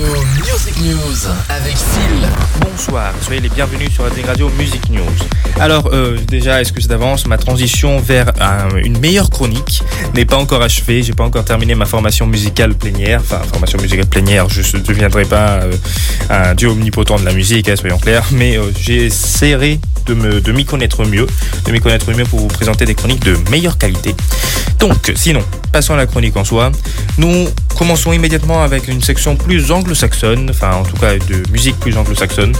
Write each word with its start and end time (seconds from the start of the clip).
Music 0.00 0.76
News 0.82 1.26
avec 1.48 1.74
Phil. 1.74 2.28
Bonsoir, 2.60 3.14
soyez 3.22 3.40
les 3.40 3.48
bienvenus 3.48 3.90
sur 3.94 4.04
Adzing 4.04 4.26
Radio 4.26 4.50
Music 4.58 4.90
News. 4.90 5.00
Alors 5.58 5.88
euh, 5.90 6.18
déjà, 6.28 6.60
excuse 6.60 6.86
d'avance, 6.86 7.26
ma 7.26 7.38
transition 7.38 7.98
vers 7.98 8.30
un- 8.42 8.76
une 8.76 8.98
meilleure 8.98 9.30
chronique 9.30 9.82
n'est 10.14 10.26
pas 10.26 10.36
encore 10.36 10.60
achevée. 10.60 11.02
J'ai 11.02 11.14
pas 11.14 11.24
encore 11.24 11.46
terminé 11.46 11.74
ma 11.74 11.86
formation 11.86 12.26
musicale 12.26 12.74
plénière. 12.74 13.20
Enfin, 13.22 13.40
formation 13.50 13.78
musicale 13.80 14.04
plénière, 14.04 14.50
je 14.50 14.60
ne 14.76 14.82
deviendrai 14.82 15.24
pas 15.24 15.60
euh, 15.62 15.72
un 16.28 16.54
dieu 16.54 16.68
omnipotent 16.68 17.18
de 17.18 17.24
la 17.24 17.32
musique, 17.32 17.70
hein, 17.70 17.76
soyons 17.76 17.98
clairs. 17.98 18.24
Mais 18.32 18.58
euh, 18.58 18.70
j'essaierai 18.78 19.80
de 20.04 20.12
me- 20.12 20.40
de 20.42 20.52
m'y 20.52 20.66
connaître 20.66 21.06
mieux, 21.06 21.26
de 21.64 21.72
m'y 21.72 21.80
connaître 21.80 22.12
mieux 22.12 22.24
pour 22.26 22.40
vous 22.40 22.48
présenter 22.48 22.84
des 22.84 22.94
chroniques 22.94 23.24
de 23.24 23.34
meilleure 23.50 23.78
qualité. 23.78 24.14
Donc, 24.78 25.10
sinon, 25.16 25.40
passons 25.72 25.94
à 25.94 25.96
la 25.96 26.06
chronique 26.06 26.36
en 26.36 26.44
soi. 26.44 26.70
Nous 27.16 27.46
commençons 27.76 28.12
immédiatement 28.12 28.62
avec 28.62 28.88
une 28.88 29.02
section 29.02 29.36
plus 29.36 29.70
anglo-saxonne, 29.70 30.48
enfin 30.50 30.72
en 30.76 30.82
tout 30.82 30.96
cas 30.96 31.14
de 31.16 31.42
musique 31.50 31.78
plus 31.78 31.96
anglo-saxonne, 31.96 32.52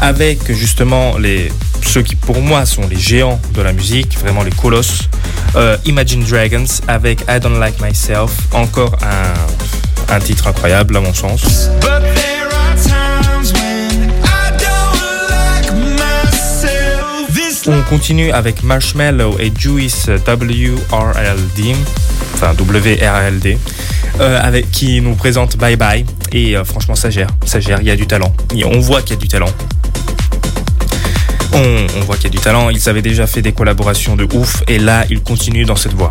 avec 0.00 0.52
justement 0.52 1.18
les, 1.18 1.50
ceux 1.82 2.02
qui 2.02 2.16
pour 2.16 2.40
moi 2.40 2.64
sont 2.64 2.86
les 2.88 2.98
géants 2.98 3.40
de 3.52 3.62
la 3.62 3.72
musique, 3.72 4.18
vraiment 4.18 4.42
les 4.42 4.52
colosses. 4.52 5.08
Euh, 5.56 5.76
Imagine 5.84 6.24
Dragons 6.24 6.64
avec 6.88 7.20
I 7.28 7.40
Don't 7.40 7.58
Like 7.58 7.80
Myself, 7.80 8.32
encore 8.52 8.96
un, 9.02 10.14
un 10.14 10.20
titre 10.20 10.46
incroyable 10.46 10.96
à 10.96 11.00
mon 11.00 11.14
sens. 11.14 11.70
On 17.66 17.80
continue 17.88 18.30
avec 18.30 18.62
Marshmallow 18.62 19.38
et 19.38 19.50
Juice 19.56 20.08
WRLD, 20.08 21.74
enfin 22.34 22.52
WRLD, 22.52 23.58
euh, 24.20 24.40
avec, 24.42 24.70
qui 24.70 25.00
nous 25.00 25.14
présente 25.14 25.56
Bye 25.56 25.76
Bye. 25.76 26.04
Et 26.32 26.56
euh, 26.56 26.64
franchement, 26.64 26.94
ça 26.94 27.10
gère, 27.10 27.28
ça 27.46 27.60
gère, 27.60 27.80
il 27.80 27.86
y 27.86 27.90
a 27.90 27.96
du 27.96 28.06
talent. 28.06 28.32
On 28.64 28.80
voit 28.80 29.02
qu'il 29.02 29.14
y 29.14 29.18
a 29.18 29.20
du 29.20 29.28
talent. 29.28 29.50
On, 31.52 32.00
voit 32.00 32.16
qu'il 32.16 32.24
y 32.24 32.26
a 32.26 32.30
du 32.30 32.38
talent. 32.38 32.68
Ils 32.70 32.88
avaient 32.88 33.02
déjà 33.02 33.26
fait 33.28 33.40
des 33.40 33.52
collaborations 33.52 34.16
de 34.16 34.26
ouf, 34.34 34.62
et 34.66 34.78
là, 34.78 35.04
ils 35.08 35.22
continuent 35.22 35.66
dans 35.66 35.76
cette 35.76 35.94
voie. 35.94 36.10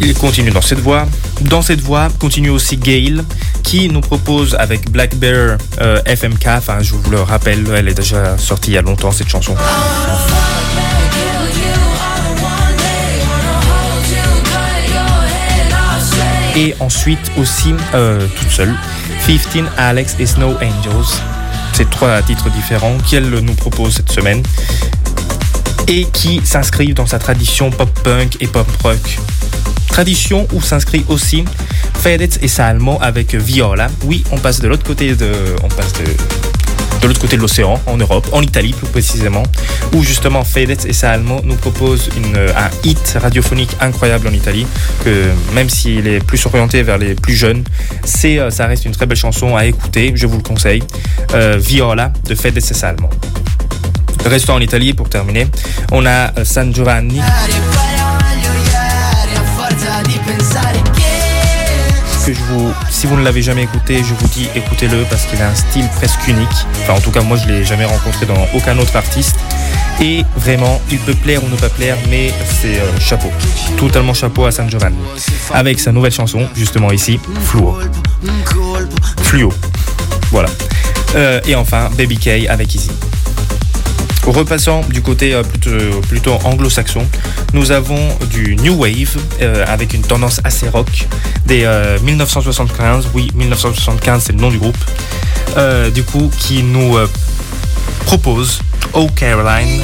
Il 0.00 0.14
continue 0.14 0.50
dans 0.50 0.60
cette 0.60 0.80
voie. 0.80 1.06
Dans 1.40 1.62
cette 1.62 1.80
voie 1.80 2.08
continue 2.18 2.50
aussi 2.50 2.76
Gail 2.76 3.22
qui 3.62 3.88
nous 3.88 4.00
propose 4.00 4.54
avec 4.56 4.90
Black 4.90 5.14
Bear 5.14 5.56
euh, 5.80 6.02
FMK, 6.04 6.46
enfin 6.48 6.82
je 6.82 6.94
vous 6.94 7.10
le 7.10 7.20
rappelle, 7.20 7.64
elle 7.74 7.88
est 7.88 7.94
déjà 7.94 8.36
sortie 8.36 8.72
il 8.72 8.74
y 8.74 8.78
a 8.78 8.82
longtemps 8.82 9.12
cette 9.12 9.28
chanson. 9.28 9.54
Et 16.54 16.74
ensuite 16.80 17.32
aussi 17.38 17.74
euh, 17.94 18.26
toute 18.38 18.50
seule, 18.50 18.74
15 19.26 19.64
Alex 19.78 20.16
et 20.18 20.26
Snow 20.26 20.54
Angels. 20.56 21.20
C'est 21.72 21.88
trois 21.88 22.20
titres 22.22 22.50
différents 22.50 22.98
qu'elle 23.08 23.30
nous 23.30 23.54
propose 23.54 23.94
cette 23.94 24.12
semaine 24.12 24.42
et 25.88 26.04
qui 26.12 26.40
s'inscrivent 26.44 26.94
dans 26.94 27.06
sa 27.06 27.18
tradition 27.18 27.70
pop-punk 27.70 28.36
et 28.40 28.46
pop-rock. 28.46 29.18
Tradition 29.88 30.46
où 30.52 30.60
s'inscrit 30.60 31.04
aussi 31.08 31.44
Fedez 32.00 32.30
et 32.42 32.48
Salmo 32.48 32.98
avec 33.00 33.34
Viola. 33.34 33.88
Oui, 34.04 34.24
on 34.32 34.38
passe 34.38 34.60
de 34.60 34.68
l'autre 34.68 34.84
côté 34.84 35.14
de, 35.14 35.32
on 35.62 35.68
passe 35.68 35.92
de, 35.94 36.04
de 37.00 37.08
l'autre 37.08 37.20
côté 37.20 37.36
de 37.36 37.42
l'océan, 37.42 37.80
en 37.86 37.96
Europe, 37.96 38.28
en 38.32 38.42
Italie 38.42 38.72
plus 38.72 38.86
précisément, 38.86 39.42
où 39.94 40.02
justement 40.02 40.44
Fedez 40.44 40.86
et 40.86 40.92
Salmo 40.92 41.40
nous 41.44 41.56
proposent 41.56 42.08
une, 42.16 42.36
un 42.36 42.70
hit 42.84 43.18
radiophonique 43.20 43.76
incroyable 43.80 44.28
en 44.28 44.32
Italie, 44.32 44.66
que 45.04 45.30
même 45.54 45.68
s'il 45.68 46.06
est 46.06 46.24
plus 46.24 46.44
orienté 46.46 46.82
vers 46.82 46.98
les 46.98 47.14
plus 47.14 47.34
jeunes, 47.34 47.64
c'est, 48.04 48.38
euh, 48.38 48.50
ça 48.50 48.66
reste 48.66 48.84
une 48.84 48.92
très 48.92 49.06
belle 49.06 49.18
chanson 49.18 49.56
à 49.56 49.66
écouter, 49.66 50.12
je 50.14 50.26
vous 50.26 50.36
le 50.36 50.42
conseille. 50.42 50.82
Euh, 51.34 51.58
Viola 51.58 52.12
de 52.28 52.34
Fedez 52.34 52.58
et 52.58 52.74
Salmo. 52.74 53.08
Restons 54.24 54.54
en 54.54 54.60
Italie 54.60 54.92
pour 54.92 55.08
terminer. 55.08 55.46
On 55.90 56.06
a 56.06 56.32
euh, 56.38 56.44
San 56.44 56.72
Giovanni. 56.72 57.20
Que 62.24 62.32
je 62.34 62.40
vous, 62.42 62.72
si 62.90 63.06
vous 63.06 63.16
ne 63.16 63.22
l'avez 63.22 63.42
jamais 63.42 63.62
écouté, 63.62 63.98
je 63.98 64.14
vous 64.14 64.28
dis 64.28 64.48
écoutez-le 64.54 65.04
parce 65.10 65.24
qu'il 65.26 65.40
a 65.42 65.48
un 65.48 65.54
style 65.54 65.88
presque 65.96 66.26
unique. 66.28 66.48
Enfin, 66.82 66.94
en 66.94 67.00
tout 67.00 67.10
cas, 67.10 67.20
moi, 67.22 67.36
je 67.36 67.48
l'ai 67.48 67.64
jamais 67.64 67.84
rencontré 67.84 68.26
dans 68.26 68.46
aucun 68.54 68.78
autre 68.78 68.94
artiste. 68.96 69.36
Et 70.00 70.22
vraiment, 70.36 70.80
il 70.90 70.98
peut 70.98 71.14
plaire 71.14 71.42
ou 71.44 71.48
ne 71.48 71.56
pas 71.56 71.68
plaire, 71.68 71.96
mais 72.10 72.32
c'est 72.60 72.78
euh, 72.78 72.98
chapeau. 73.00 73.30
Totalement 73.76 74.14
chapeau 74.14 74.44
à 74.44 74.52
San 74.52 74.68
Giovanni. 74.70 74.96
Avec 75.52 75.80
sa 75.80 75.92
nouvelle 75.92 76.12
chanson, 76.12 76.48
justement 76.54 76.92
ici, 76.92 77.18
Fluo. 77.44 77.78
Fluo. 79.22 79.52
Voilà. 80.30 80.48
Euh, 81.14 81.40
et 81.46 81.54
enfin, 81.54 81.90
Baby 81.96 82.18
K 82.18 82.48
avec 82.48 82.74
Easy. 82.74 82.90
Repassant 84.26 84.82
du 84.88 85.02
côté 85.02 85.34
euh, 85.34 85.42
plutôt, 85.42 86.00
plutôt 86.08 86.38
anglo-saxon, 86.44 87.06
nous 87.54 87.72
avons 87.72 87.98
du 88.30 88.56
New 88.56 88.74
Wave 88.74 89.16
euh, 89.40 89.64
avec 89.66 89.94
une 89.94 90.02
tendance 90.02 90.40
assez 90.44 90.68
rock 90.68 91.08
des 91.46 91.64
euh, 91.64 91.98
1975. 92.00 93.08
Oui, 93.14 93.30
1975 93.34 94.22
c'est 94.22 94.32
le 94.32 94.38
nom 94.38 94.50
du 94.50 94.58
groupe. 94.58 94.78
Euh, 95.56 95.90
du 95.90 96.02
coup, 96.02 96.30
qui 96.38 96.62
nous 96.62 96.96
euh, 96.96 97.08
propose 98.06 98.60
Oh 98.94 99.08
Caroline, 99.14 99.82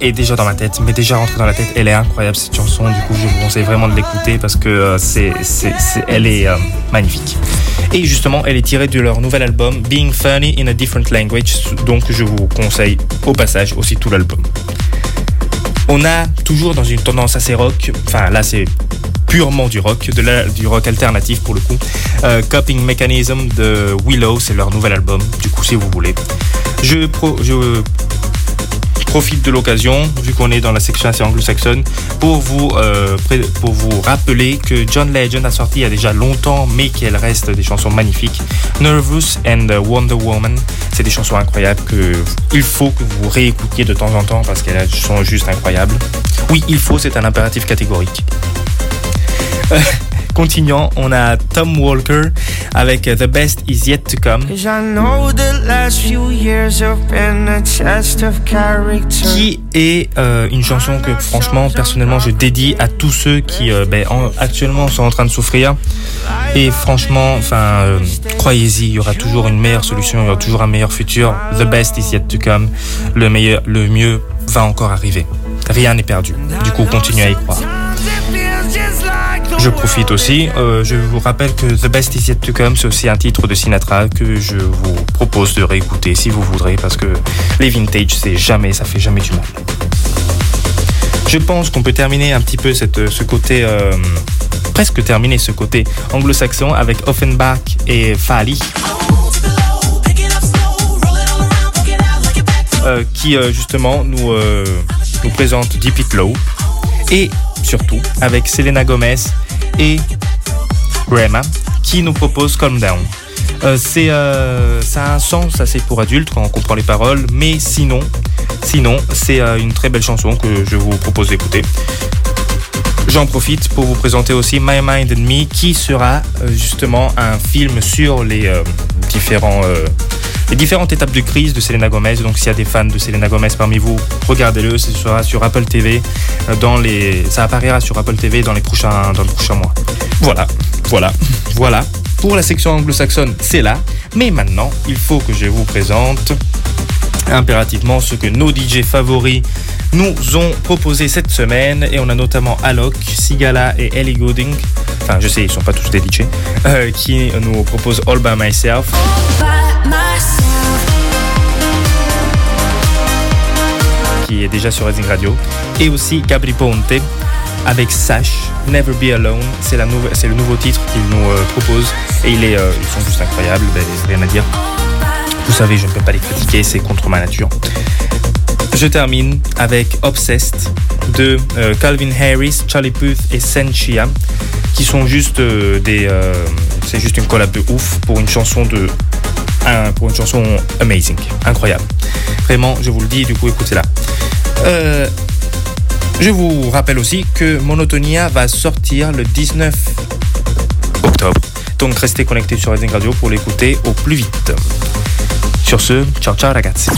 est 0.00 0.12
déjà 0.12 0.36
dans 0.36 0.44
ma 0.44 0.54
tête, 0.54 0.78
mais 0.84 0.92
déjà 0.92 1.16
rentrée 1.16 1.38
dans 1.38 1.46
la 1.46 1.54
tête. 1.54 1.68
Elle 1.74 1.88
est 1.88 1.92
incroyable 1.92 2.36
cette 2.36 2.54
chanson. 2.54 2.84
Du 2.88 3.00
coup, 3.06 3.14
je 3.14 3.26
vous 3.26 3.40
conseille 3.42 3.62
vraiment 3.64 3.88
de 3.88 3.94
l'écouter 3.96 4.38
parce 4.38 4.56
que 4.56 4.68
euh, 4.68 4.98
c'est, 4.98 5.32
c'est, 5.42 5.72
c'est- 5.78 6.04
elle 6.08 6.26
est 6.26 6.46
euh, 6.46 6.56
magnifique. 6.92 7.36
Et 7.92 8.04
justement, 8.04 8.44
elle 8.46 8.56
est 8.56 8.62
tirée 8.62 8.86
de 8.88 9.00
leur 9.00 9.20
nouvel 9.20 9.42
album 9.42 9.80
Being 9.82 10.12
Funny 10.12 10.54
in 10.58 10.66
a 10.68 10.72
Different 10.74 11.10
Language. 11.10 11.54
Donc, 11.86 12.04
je 12.10 12.24
vous 12.24 12.46
conseille 12.54 12.98
au 13.26 13.32
passage 13.32 13.72
aussi 13.76 13.96
tout 13.96 14.10
l'album. 14.10 14.40
On 15.88 16.04
a 16.04 16.26
toujours 16.44 16.74
dans 16.74 16.84
une 16.84 17.00
tendance 17.00 17.34
assez 17.36 17.54
rock. 17.54 17.90
Enfin, 18.06 18.30
là, 18.30 18.42
c'est 18.42 18.64
purement 19.26 19.68
du 19.68 19.80
rock, 19.80 20.10
de 20.10 20.22
la- 20.22 20.44
du 20.44 20.66
rock 20.66 20.86
alternatif 20.86 21.40
pour 21.40 21.54
le 21.54 21.60
coup. 21.60 21.76
Euh, 22.24 22.42
Coping 22.48 22.80
Mechanism 22.84 23.48
de 23.56 23.96
Willow, 24.06 24.38
c'est 24.40 24.54
leur 24.54 24.70
nouvel 24.70 24.92
album. 24.92 25.20
Du 25.42 25.48
coup, 25.48 25.64
si 25.64 25.74
vous 25.74 25.88
voulez. 25.90 26.14
Je, 26.82 27.06
pro- 27.06 27.36
je 27.42 27.80
profite 29.10 29.44
de 29.44 29.50
l'occasion, 29.50 30.08
vu 30.22 30.32
qu'on 30.34 30.52
est 30.52 30.60
dans 30.60 30.70
la 30.70 30.78
section 30.78 31.08
assez 31.08 31.24
anglo-saxonne, 31.24 31.82
pour 32.20 32.36
vous, 32.38 32.70
euh, 32.76 33.16
pour 33.60 33.72
vous 33.72 34.00
rappeler 34.02 34.56
que 34.56 34.86
John 34.88 35.12
Legend 35.12 35.44
a 35.44 35.50
sorti 35.50 35.80
il 35.80 35.82
y 35.82 35.84
a 35.84 35.90
déjà 35.90 36.12
longtemps, 36.12 36.68
mais 36.68 36.90
qu'elle 36.90 37.16
reste 37.16 37.50
des 37.50 37.64
chansons 37.64 37.90
magnifiques. 37.90 38.40
Nervous 38.80 39.36
and 39.44 39.66
Wonder 39.84 40.14
Woman, 40.14 40.56
c'est 40.92 41.02
des 41.02 41.10
chansons 41.10 41.34
incroyables 41.34 41.82
que 41.82 42.12
il 42.52 42.62
faut 42.62 42.90
que 42.90 43.02
vous 43.02 43.28
réécoutiez 43.28 43.84
de 43.84 43.94
temps 43.94 44.14
en 44.14 44.22
temps 44.22 44.42
parce 44.46 44.62
qu'elles 44.62 44.88
sont 44.88 45.24
juste 45.24 45.48
incroyables. 45.48 45.96
Oui, 46.48 46.62
il 46.68 46.78
faut, 46.78 46.96
c'est 46.96 47.16
un 47.16 47.24
impératif 47.24 47.66
catégorique. 47.66 48.24
Continuant, 50.40 50.88
on 50.96 51.12
a 51.12 51.36
Tom 51.36 51.78
Walker 51.78 52.22
avec 52.74 53.02
The 53.02 53.26
Best 53.26 53.62
Is 53.68 53.90
Yet 53.90 53.98
to 54.04 54.16
Come. 54.22 54.46
Qui 59.34 59.60
est 59.74 60.08
euh, 60.16 60.48
une 60.50 60.64
chanson 60.64 60.98
que 61.04 61.14
franchement 61.16 61.68
personnellement 61.68 62.18
je 62.20 62.30
dédie 62.30 62.74
à 62.78 62.88
tous 62.88 63.10
ceux 63.10 63.40
qui 63.40 63.70
euh, 63.70 63.84
ben, 63.84 64.06
en- 64.08 64.30
actuellement 64.38 64.88
sont 64.88 65.02
en 65.02 65.10
train 65.10 65.26
de 65.26 65.30
souffrir. 65.30 65.74
Et 66.54 66.70
franchement 66.70 67.34
enfin 67.34 67.82
euh, 67.82 67.98
croyez-y 68.38 68.86
il 68.86 68.92
y 68.92 68.98
aura 68.98 69.12
toujours 69.12 69.46
une 69.46 69.60
meilleure 69.60 69.84
solution 69.84 70.22
il 70.22 70.24
y 70.24 70.28
aura 70.30 70.38
toujours 70.38 70.62
un 70.62 70.66
meilleur 70.68 70.90
futur. 70.90 71.34
The 71.58 71.64
best 71.64 71.98
is 71.98 72.14
yet 72.14 72.28
to 72.28 72.38
come 72.38 72.70
le 73.14 73.28
meilleur 73.28 73.60
le 73.66 73.88
mieux 73.88 74.22
va 74.48 74.64
encore 74.64 74.90
arriver. 74.90 75.26
Rien 75.68 75.92
n'est 75.92 76.02
perdu. 76.02 76.34
Du 76.64 76.70
coup 76.70 76.86
continuez 76.86 77.24
à 77.24 77.30
y 77.30 77.34
croire 77.34 77.58
je 79.58 79.70
profite 79.70 80.10
aussi, 80.10 80.48
euh, 80.56 80.84
je 80.84 80.94
vous 80.94 81.18
rappelle 81.18 81.54
que 81.54 81.66
The 81.66 81.88
Best 81.88 82.14
Is 82.14 82.28
Yet 82.28 82.36
To 82.36 82.52
Come, 82.52 82.76
c'est 82.76 82.86
aussi 82.86 83.08
un 83.08 83.16
titre 83.16 83.46
de 83.46 83.54
Sinatra 83.54 84.08
que 84.08 84.36
je 84.40 84.56
vous 84.56 84.94
propose 85.14 85.54
de 85.54 85.62
réécouter 85.62 86.14
si 86.14 86.28
vous 86.30 86.42
voudrez, 86.42 86.76
parce 86.76 86.96
que 86.96 87.06
les 87.58 87.70
vintage, 87.70 88.14
c'est 88.14 88.36
jamais, 88.36 88.72
ça 88.72 88.84
fait 88.84 89.00
jamais 89.00 89.20
du 89.20 89.30
mal. 89.32 89.44
Je 91.28 91.38
pense 91.38 91.70
qu'on 91.70 91.82
peut 91.82 91.92
terminer 91.92 92.32
un 92.32 92.40
petit 92.40 92.56
peu 92.56 92.74
cette, 92.74 93.08
ce 93.08 93.22
côté, 93.22 93.62
euh, 93.62 93.92
presque 94.74 95.02
terminer 95.04 95.38
ce 95.38 95.52
côté 95.52 95.84
anglo-saxon 96.12 96.72
avec 96.72 97.06
Offenbach 97.06 97.60
et 97.86 98.14
Fali. 98.14 98.58
euh, 102.84 103.04
qui 103.14 103.36
euh, 103.36 103.52
justement 103.52 104.04
nous, 104.04 104.32
euh, 104.32 104.64
nous 105.24 105.30
présente 105.30 105.76
Deep 105.76 105.98
It 105.98 106.14
Low 106.14 106.32
et 107.10 107.30
surtout 107.62 108.00
avec 108.20 108.48
Selena 108.48 108.84
Gomez 108.84 109.16
et 109.78 109.96
Rema 111.10 111.42
qui 111.82 112.02
nous 112.02 112.12
propose 112.12 112.56
Calm 112.56 112.78
Down. 112.78 112.98
Euh, 113.64 113.76
c'est, 113.76 114.08
euh, 114.08 114.80
ça 114.80 115.04
a 115.04 115.14
un 115.16 115.18
sens 115.18 115.60
assez 115.60 115.80
pour 115.80 116.00
adultes 116.00 116.30
quand 116.32 116.42
on 116.42 116.48
comprend 116.48 116.74
les 116.74 116.82
paroles, 116.82 117.26
mais 117.32 117.58
sinon, 117.58 118.00
Sinon, 118.62 118.98
c'est 119.12 119.40
euh, 119.40 119.58
une 119.58 119.72
très 119.72 119.88
belle 119.88 120.02
chanson 120.02 120.36
que 120.36 120.64
je 120.70 120.76
vous 120.76 120.90
propose 120.90 121.28
d'écouter. 121.28 121.62
J'en 123.08 123.26
profite 123.26 123.68
pour 123.70 123.84
vous 123.84 123.94
présenter 123.94 124.32
aussi 124.32 124.60
My 124.60 124.80
Mind 124.82 125.12
and 125.12 125.20
Me, 125.20 125.44
qui 125.44 125.74
sera 125.74 126.22
justement 126.48 127.08
un 127.16 127.38
film 127.38 127.80
sur 127.80 128.22
les 128.22 128.52
différents 129.08 129.62
les 130.50 130.56
différentes 130.56 130.92
étapes 130.92 131.12
de 131.12 131.20
crise 131.20 131.52
de 131.54 131.60
Selena 131.60 131.88
Gomez. 131.88 132.16
Donc, 132.16 132.36
s'il 132.36 132.48
y 132.48 132.50
a 132.50 132.54
des 132.54 132.64
fans 132.64 132.84
de 132.84 132.98
Selena 132.98 133.28
Gomez 133.28 133.48
parmi 133.56 133.78
vous, 133.78 133.96
regardez-le. 134.28 134.78
Ce 134.78 134.90
sera 134.92 135.22
sur 135.22 135.42
Apple 135.44 135.64
TV. 135.64 136.02
euh, 136.48 136.56
Dans 136.56 136.76
les, 136.76 137.24
ça 137.30 137.44
apparaîtra 137.44 137.80
sur 137.80 137.96
Apple 137.98 138.16
TV 138.16 138.42
dans 138.42 138.52
les 138.52 138.60
prochains, 138.60 139.12
dans 139.12 139.22
les 139.22 139.28
prochains 139.28 139.54
mois. 139.54 139.72
Voilà, 140.20 140.46
voilà, 140.88 141.12
voilà. 141.54 141.84
Pour 142.18 142.36
la 142.36 142.42
section 142.42 142.72
anglo-saxonne, 142.72 143.34
c'est 143.40 143.62
là. 143.62 143.78
Mais 144.16 144.30
maintenant, 144.30 144.70
il 144.88 144.96
faut 144.96 145.18
que 145.20 145.32
je 145.32 145.46
vous 145.46 145.64
présente 145.64 146.32
impérativement 147.30 148.00
ce 148.00 148.16
que 148.16 148.26
nos 148.26 148.50
DJ 148.50 148.82
favoris 148.82 149.42
nous 149.92 150.14
ont 150.36 150.50
proposé 150.64 151.06
cette 151.08 151.30
semaine 151.30 151.86
et 151.92 151.98
on 152.00 152.08
a 152.08 152.14
notamment 152.14 152.56
Alok, 152.64 152.94
Sigala 153.04 153.74
et 153.78 153.90
Ellie 153.96 154.14
Goulding 154.14 154.52
enfin 155.02 155.18
je 155.20 155.28
sais 155.28 155.44
ils 155.44 155.50
sont 155.50 155.60
pas 155.60 155.72
tous 155.72 155.90
des 155.90 155.98
DJ 156.00 156.22
euh, 156.66 156.90
qui 156.90 157.30
nous 157.40 157.62
proposent 157.62 158.00
All 158.08 158.18
by 158.18 158.30
myself. 158.36 158.86
Qui 164.26 164.44
est 164.44 164.48
déjà 164.48 164.70
sur 164.70 164.86
Rising 164.86 165.06
Radio 165.06 165.36
et 165.80 165.88
aussi 165.88 166.22
Gabri 166.22 166.52
Ponte 166.52 166.92
avec 167.66 167.90
Sash 167.90 168.32
Never 168.68 168.92
Be 168.92 169.12
Alone 169.14 169.40
c'est 169.60 169.76
le 169.76 170.34
nouveau 170.34 170.56
titre 170.56 170.80
qu'ils 170.92 171.04
nous 171.10 171.30
euh, 171.30 171.42
proposent 171.56 171.92
et 172.24 172.34
euh, 172.56 172.72
ils 172.80 172.86
sont 172.88 173.00
juste 173.04 173.20
incroyables 173.20 173.64
ben, 173.74 173.82
rien 174.08 174.22
à 174.22 174.26
dire 174.26 174.44
Vous 175.46 175.52
savez, 175.52 175.76
je 175.76 175.86
ne 175.86 175.92
peux 175.92 176.00
pas 176.00 176.12
les 176.12 176.18
critiquer, 176.18 176.62
c'est 176.62 176.78
contre 176.78 177.08
ma 177.08 177.20
nature. 177.20 177.48
Je 178.76 178.86
termine 178.86 179.40
avec 179.58 179.98
Obsessed 180.02 180.54
de 181.16 181.38
euh, 181.56 181.74
Calvin 181.80 182.10
Harris, 182.10 182.62
Charlie 182.68 182.92
Puth 182.92 183.18
et 183.32 183.40
Senchia, 183.40 184.06
qui 184.74 184.84
sont 184.84 185.06
juste 185.06 185.40
des. 185.40 186.08
C'est 186.90 186.98
juste 186.98 187.16
une 187.18 187.26
collab 187.26 187.52
de 187.52 187.62
ouf 187.68 188.00
pour 188.00 188.18
une 188.18 188.28
chanson 188.28 188.64
de. 188.64 188.88
pour 189.94 190.08
une 190.08 190.14
chanson 190.14 190.42
amazing, 190.80 191.16
incroyable. 191.44 191.84
Vraiment, 192.44 192.74
je 192.82 192.90
vous 192.90 193.00
le 193.00 193.06
dis, 193.06 193.24
du 193.24 193.34
coup, 193.34 193.48
écoutez-la. 193.48 193.82
Euh, 194.64 195.06
je 196.20 196.30
vous 196.30 196.68
rappelle 196.70 196.98
aussi 196.98 197.24
que 197.34 197.60
Monotonia 197.60 198.28
va 198.28 198.48
sortir 198.48 199.12
le 199.12 199.22
19 199.22 199.72
octobre. 201.04 201.40
Donc 201.78 201.96
restez 201.96 202.24
connectés 202.24 202.56
sur 202.56 202.72
Rising 202.72 202.90
Radio 202.90 203.12
pour 203.12 203.30
l'écouter 203.30 203.78
au 203.84 203.92
plus 203.92 204.16
vite. 204.16 204.52
Sur 205.64 205.80
ce, 205.80 206.04
ciao 206.20 206.34
ciao 206.34 206.52
ragazzi. 206.52 206.90